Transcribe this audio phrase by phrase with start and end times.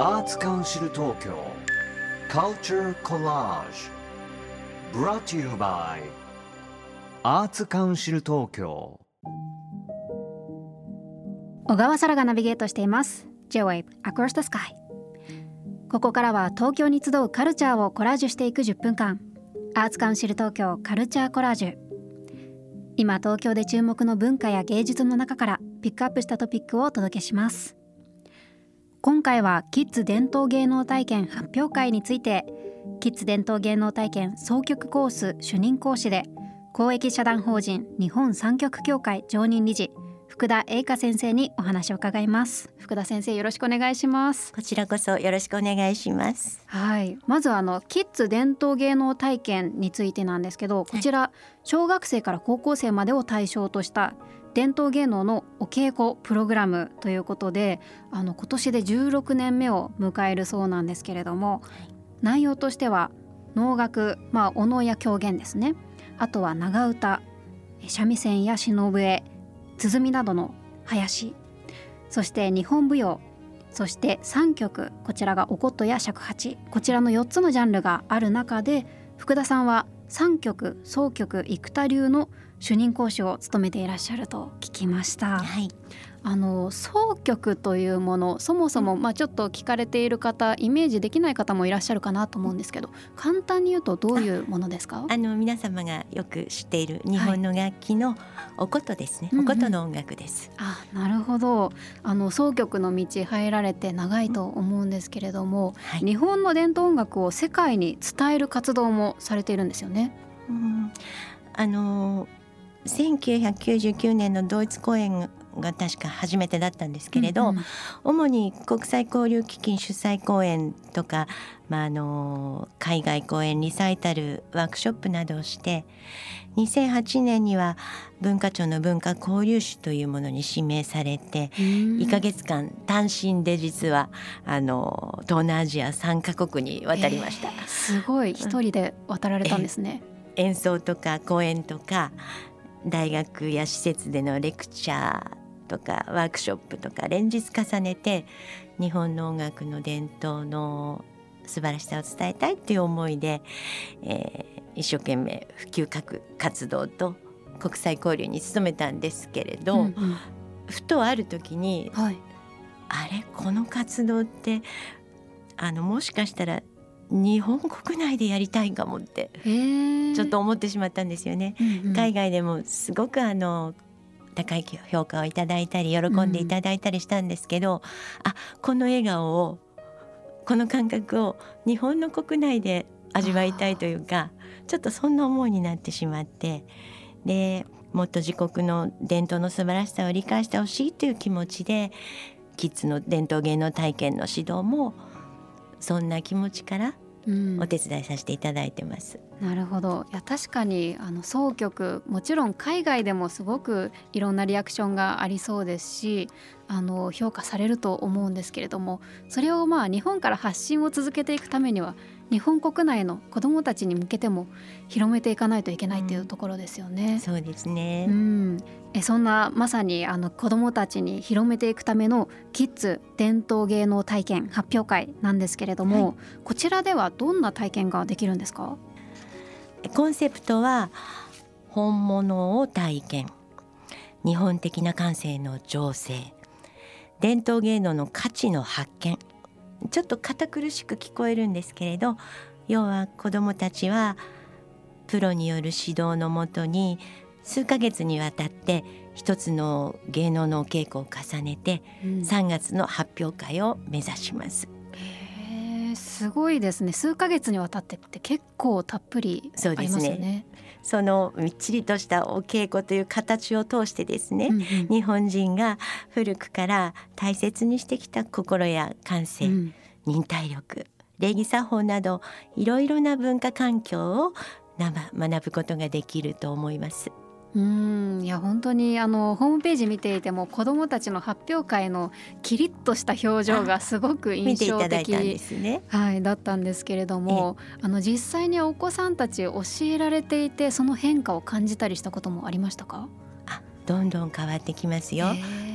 [0.00, 1.36] Arts Council Tokyo
[2.30, 3.90] Culture Collage
[4.94, 6.00] Brought to you by
[7.22, 8.98] Arts Council Tokyo
[11.66, 13.26] 小川沙羅がナビゲートしています。
[13.50, 14.74] J-Wave Across the Sky
[15.90, 19.20] ここからは東京に集うカルチャーをコラージュしていく10分間。
[19.74, 21.74] アーツカウンシル東京カルチャーコラージュ
[22.96, 27.76] 今東京で注目の文化や芸術の中からピックアップしたトピックをお届けします。
[29.02, 32.44] 今回はキッズ伝統芸能体験発表会について
[33.00, 36.24] キッズ伝統芸能体験総局コース主任講師で
[36.74, 39.90] 公益社団法人日本三局協会常任理事
[40.28, 42.72] 福田英香先生にお話を伺います。
[42.78, 44.52] 福田先生よろしくお願いします。
[44.52, 46.62] こちらこそよろしくお願いします。
[46.66, 47.18] はい。
[47.26, 51.32] まずあのキッズ伝統芸能体験についてなんですけどこちら
[51.64, 54.14] 小学生から高校生までを対象とした
[54.54, 61.62] 伝統芸能のお稽古プログラムということであの今年で16年目を迎えるそうなんですけれども、
[62.22, 63.10] 内容としては
[63.54, 65.74] 能楽、まあ、お能や狂言ですね。
[66.18, 67.22] あとは長唄
[67.88, 69.22] 三味線や篠笛
[69.78, 70.54] 鼓などの
[70.86, 71.34] 囃子
[72.10, 73.20] そして日本舞踊
[73.70, 76.58] そして3曲こちらがお琴や尺八。
[76.70, 78.86] こちらの4つのジャンルがある中で
[79.16, 82.28] 福田さんは3曲総曲生田流の
[82.60, 85.40] 主任講師を務めていらっしゃると聞きました。
[85.40, 85.68] はい。
[86.22, 95.06] あの総曲というものそもそも、まあ、ちょっと聞かれている方イメージできない方もいらっしゃるかなと思うんですけど簡単に言うとどういうものですか？
[95.08, 98.16] あの皆様がよく知っている日本の楽器の
[98.58, 99.44] お琴ですね、うんうん。
[99.46, 101.72] お琴の音楽です、あなるほど。
[102.02, 106.00] あの総曲の道入られて長いと思うんですけれども、はい。
[106.00, 110.14] 日本の伝統音楽を世界に伝える活動もされているんですよね。
[110.50, 110.92] うん。
[111.54, 112.28] あの
[112.86, 115.28] 1999年のドイツ公演
[115.58, 117.64] が確か初めてだったんですけれど、うんうん
[118.02, 121.26] 主に国際交流基金主催公演とか、
[121.68, 125.84] まあ、あの海外公演リサイタルワークショップなどをして
[126.56, 127.76] 2008年には
[128.20, 134.08] 文化庁の文化交流士というものに指名されて1ヶ月間単身で実は
[134.44, 137.48] あの東南アジア3カ国に渡りました。
[137.48, 140.02] えーすごい一人で渡られたんですね。
[140.36, 142.12] 演奏とか講演とか
[142.86, 145.30] 大学や施設でのレクチャー
[145.68, 148.26] とかワークショップとか連日重ねて
[148.78, 151.04] 日本の音楽の伝統の
[151.46, 153.42] 素晴らしさを伝えたいっていう思いで、
[154.02, 157.16] えー一生懸命普及活活動と
[157.58, 160.16] 国際交流に努めたんですけれど、うんうん。
[160.66, 162.16] ふとある時にはい、
[162.88, 163.24] あれ？
[163.34, 164.62] この活動って
[165.56, 166.62] あのもしかしたら
[167.10, 170.14] 日本国内でやりたいかもってえー。
[170.14, 171.54] ちょっと思ってしまったんですよね。
[171.60, 171.94] うんうん。
[171.94, 173.74] 海外でもすごくあの
[174.34, 177.82] 高い評価をいただいたり喜んでいただいたりしたんですけど、
[178.22, 179.58] あこの笑顔を
[180.46, 184.30] この感覚を日本の国内で味わいたいというか
[184.66, 186.64] ちょっとそんな思いになってしまって
[187.24, 191.90] でもっと自国の伝統の素晴らしさを理解してほしいという気持ちで
[192.56, 194.94] キッズの伝統芸能体験の指導も
[195.80, 196.94] そんな気持ちから
[197.26, 199.18] うんお手伝いさせていただいてます。
[199.40, 206.28] なるほどいや確かにあの総曲もちろん海外でもすごくいろんなリアクションがありそうですし
[206.68, 211.94] あの評価されると思うんですけれどもそれをまあ日本から発信を続けていくためには
[212.30, 214.46] 日本国内の子どもたちに向けても
[214.88, 217.18] 広めていかないといけないっていうところですよね。
[217.18, 218.58] そうですね、うん、
[218.94, 228.76] えそんなまさにあの子どもたちに広めていくためのキッズ伝統芸能体験発表会なんですけれども、こちらではどんな体験ができるんですか？
[229.94, 230.90] コンセプトは
[231.68, 233.26] 本物を体験。
[234.24, 236.34] 日本的な感性の情勢
[237.20, 239.18] 伝統芸能の価値の発見
[239.90, 242.16] ちょっと堅苦しく聞こえるんですけれど
[242.68, 244.16] 要は子どもたちは
[245.06, 246.98] プロによる指導のもとに
[247.42, 254.79] 数ヶ月にわたって一つの芸能のお稽古を重ねて3月の発表会を目指します。
[256.00, 260.46] すごいですね数ヶ月にわたってって結構たっぷりありますよね。
[260.82, 265.78] そのみっちりとしたお稽古という形を通してですね、うんうん日本人が
[266.10, 269.74] 古くから大切にしてきた心や感性、うん
[270.06, 270.86] 忍耐力
[271.18, 272.22] 礼儀作法など
[272.56, 274.32] いろいろな文化環境を
[274.78, 277.12] 学ぶことができると思います。
[277.52, 282.12] うんいや本当にあのホームページ見ていても子どもたちの発表会の
[282.42, 285.08] キリッとした表情がすごく見印象的
[285.58, 285.82] ね。
[285.88, 293.08] はい、だったんですけれどもあの実際にお子さんたち教えられていてその変化を感じたりしたこともありましたか？
[293.46, 295.26] あどんどん変わってきますよ。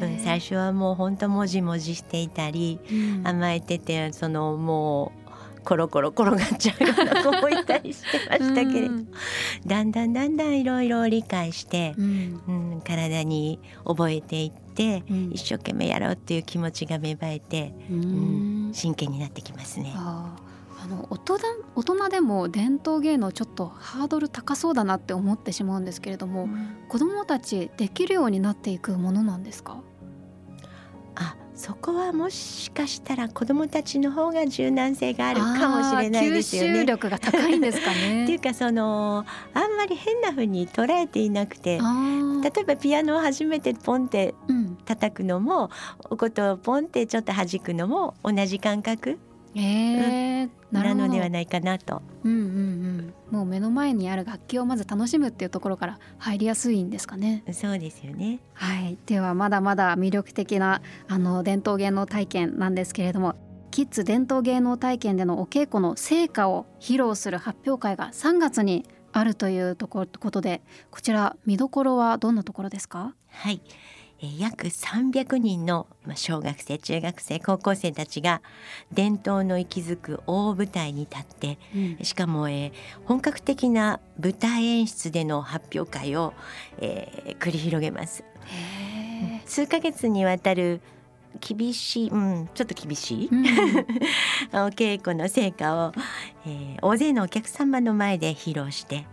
[0.00, 5.23] うん、最初はもう本当もじもじしていたり、うん甘えててそのもう
[5.64, 9.08] コロコロ転がっちゃうような子もいたりしてましたけれど、うん。
[9.66, 12.42] だんだんだんだんいろいろ理解してう、ん。
[12.46, 15.30] うん、体に覚えていって、うん。
[15.32, 19.92] 一生懸命やろうっていう気持ちが芽生えて、ううんん真剣になってきますね。
[19.96, 21.38] あの大人
[21.76, 26.46] 大人でも伝統芸能ちょっとハードル高そうだなって思ってしまうんですけれども、
[26.90, 29.78] 子どもたちできるようになっていくものなんですか？
[31.16, 36.84] あそこはもしかしたら子どもたちの方が柔軟性があるかもしれないですよあー吸収ね。
[36.86, 38.38] 力が高いんですか っていうね。
[38.40, 39.24] かその
[39.54, 41.78] あんまり変な風に捉えていなくて
[42.42, 45.70] 例えばピアノを初めてポンってうん、叩くのも
[46.10, 49.18] お琴をポンってちょっと弾くのも同じ感覚
[49.54, 52.02] えーなのではないかなと。
[52.24, 57.44] うんうんうん、もう目の前にある楽器をまず楽しむっていうところから入りやすいんですかね。
[57.52, 58.40] そうですよね。
[58.54, 63.36] はい、ではまだまだ魅力的なあの伝統芸能体験なんですけれども
[63.70, 70.60] キッズ伝統芸能体験でのお稽古の成果を披露する発表会が3月にあるというところことで
[70.90, 73.14] こちら見どころはどんなところですか？
[73.30, 74.03] はい、えー
[74.38, 78.42] 約300人のまあ小学生中学生高校生たちが
[78.92, 81.98] 伝統の息づく大舞台に立ってうん。
[82.04, 82.72] しかも、えー
[83.04, 86.32] 本格的な舞台演出での発表会を、
[86.78, 88.24] えー繰り広げます。
[88.46, 90.80] へ数ヶ月にわたる
[91.40, 93.84] 厳しい、うん、ちょっと厳しいー
[94.66, 95.92] お稽古の成果を、
[96.46, 99.06] えー大勢のお客様の前で披露して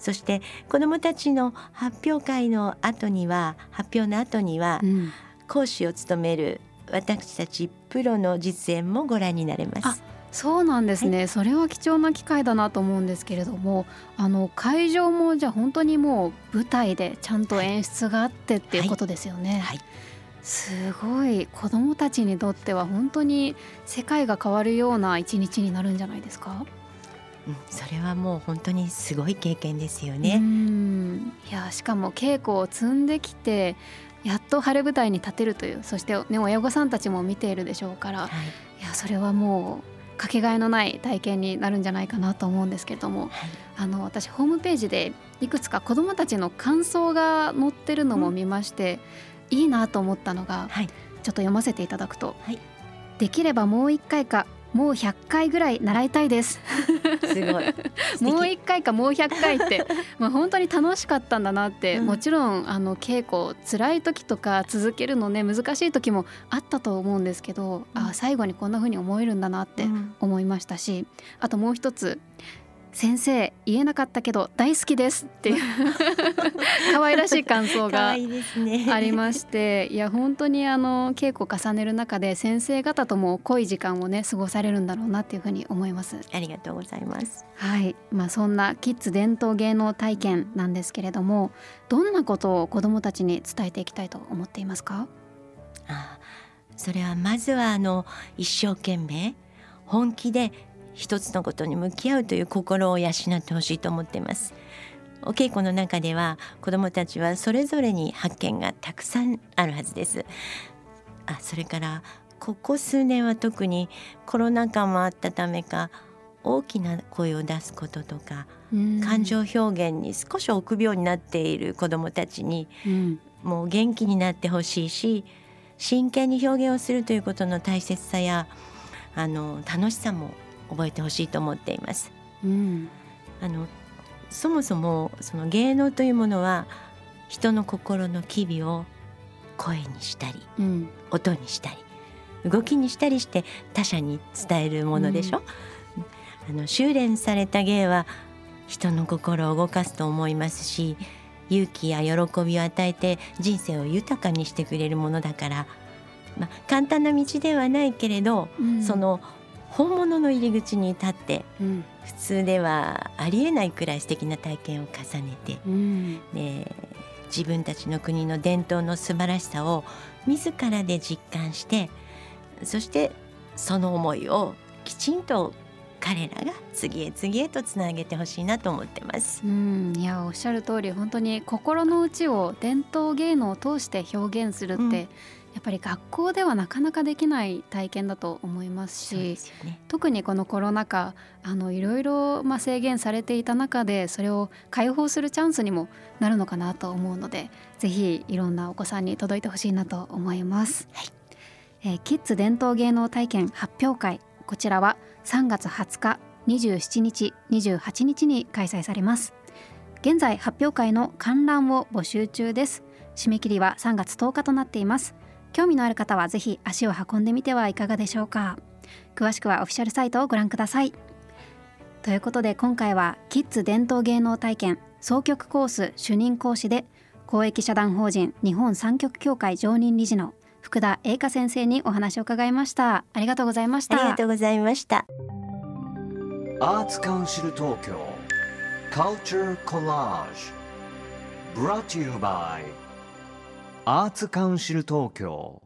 [0.00, 4.90] そして子どもたちの発表会の後には発表の後にはうん。
[4.90, 5.12] うん
[5.52, 6.60] 講師を務める
[6.92, 10.02] 私たちプロの実演もご覧になれまあす。
[10.30, 13.84] そうなんですね、それは貴重な機会だなと思うんですけれども
[14.16, 19.58] あの会場もじゃあ本当にもう舞台でちゃんと演出があってっていうことですよね。
[19.58, 19.80] はい、
[20.44, 21.48] すごい。
[21.50, 23.56] 子どもたちにとっては本当に
[23.86, 26.64] 世界が変わるような一日になるんじゃないですか？
[27.46, 30.38] うん、それはもう本当にすごい経験ですようね。
[30.38, 31.32] ん。
[31.50, 33.76] いやしかも稽古を積んできて
[34.24, 39.82] やっと晴れ舞台に立てるというそして、ね、親御さんたちも見ているでしょうからはい、いやそれはも
[40.16, 43.30] うかけがえのない体験になるんじゃないかなと思うんですけれどもはい、
[43.78, 49.00] あの私ホームページでいくつか子どもたちの感想が載ってるのも見まして、
[49.48, 50.92] いいなと思ったのがはい、ちょっ
[51.22, 52.58] と読ませていただくと、はい。
[53.18, 56.60] できればもう1回かもう100回ぐらい習いたいです。
[57.26, 57.64] すごい。
[58.22, 59.86] もう1回かもう100回って。
[60.18, 62.06] まあ本当に楽しかったんだなって、うん。
[62.06, 68.02] もちろんあの稽古辛い時とか続けるのね難しい時もあったと思うんですけど、うん。
[68.02, 70.14] あ最後にこんな風に思えるんだなってうん。
[70.20, 71.06] 思いましたし
[71.40, 72.20] あともう一つ
[72.92, 75.62] 「先生言えなかったけど大好きです」っていう
[76.92, 78.10] 可愛らしい感想が。
[78.10, 78.16] あ
[79.00, 86.16] りましていや本当にあの稽古を重ねる中で先生方とも濃い時間をね過ごされるんだろうなっていうふうに思います。
[86.32, 87.46] ありがとうございます。
[87.56, 91.50] はい、まあ、そんなキッズ伝統芸能体験なんですけれども
[91.88, 95.06] どんなことを子どもたちに伝えていきたいと思っていますか？
[95.88, 96.18] あ
[96.76, 98.06] それはまずはあの
[98.38, 99.34] 一生懸命
[99.84, 100.52] 本気で
[101.00, 104.52] 一つのことに向き合うという心を養ってほしいと思っています。
[105.22, 110.26] お稽古の中では子どもたちはそれぞれに発見がたくさんあるはずです。
[111.24, 112.02] あそれから
[112.38, 113.88] ここ数年は特に
[114.26, 115.90] コロナ禍もあったためか
[116.44, 118.46] 大きな声を出すこととか
[119.02, 119.58] 感情表
[119.90, 125.24] 現に少し臆病になっている子どもたちにうんもう元気になってほしいし
[125.78, 128.46] 真剣に表現をするということの大切さや
[129.14, 130.30] あの楽しさも
[130.70, 132.10] 覚えてほしいと思っています。
[132.44, 132.88] うん。
[133.42, 133.66] あの
[134.30, 136.66] そもそもその芸能というものは
[137.28, 138.84] 人の心の機微を
[139.56, 140.88] 声にしたりうん。
[141.10, 141.76] 音にしたり
[142.48, 145.42] 動きにしたりして他者に伝えるものでしょ、
[146.48, 148.06] あの修練された芸は
[148.66, 150.96] 人の心を動かすと思いますし
[151.50, 155.66] 勇気や喜びを与えて人生を豊かにしてくれるものだから、
[156.38, 158.82] まあ、簡単な道ではないけれど、うん。
[158.82, 159.20] その
[159.70, 161.84] 本物の入り口に立ってうん。
[162.04, 166.20] 普通ではありえないくらい素敵な体験を重ねてうん。
[166.34, 166.74] で
[167.26, 169.84] 自分たちの国の伝統の素晴らしさを
[170.26, 171.88] 自らで実感して
[172.64, 173.12] そして
[173.56, 175.54] その思いをきちんと
[176.00, 179.42] 彼らが次へ次へとつなげてほしいなと思ってます。
[179.44, 184.92] うん、いやおっしゃる通り本当に心の内を伝統芸能を通して表現するって、うん。
[184.94, 185.08] い
[185.54, 189.80] やっぱり学校ではなかなかできない体験だと思いますしね。
[189.88, 195.88] 特にこのコロナ禍あのいろいろまあ制限されていた中でそれを解放するチャンスにも
[196.20, 201.06] なるのかなと思うのでぜひいろんなお子さんに届いてほしいなと思います、はい。
[201.82, 209.34] えーキッズ伝統芸能体験発表会こちらは3月20日27日28日に開催されます。
[210.02, 212.82] 現在発表会の観覧を募集中です。
[213.16, 215.14] 締め切りは3月10日となっています
[215.52, 218.58] 興味のある方はぜひ足を運んでみてはいかがでしょうか。
[219.14, 220.92] 詳しくはオフィシャルサイトをご覧ください。
[222.02, 226.86] ということで今回はキッズ伝統芸能体験総局コース主任講師で
[227.26, 233.04] 公益社団法人日本三局協会常任理事の福田英香先生にお話を伺いました。
[233.12, 234.00] ありがとうございました。
[234.00, 235.06] ありがとうございました。
[236.60, 237.96] アーツカウンシル東京
[238.90, 240.52] Culture Collage
[241.54, 242.62] Brought to you by
[243.86, 245.62] アーツカウンシル東京。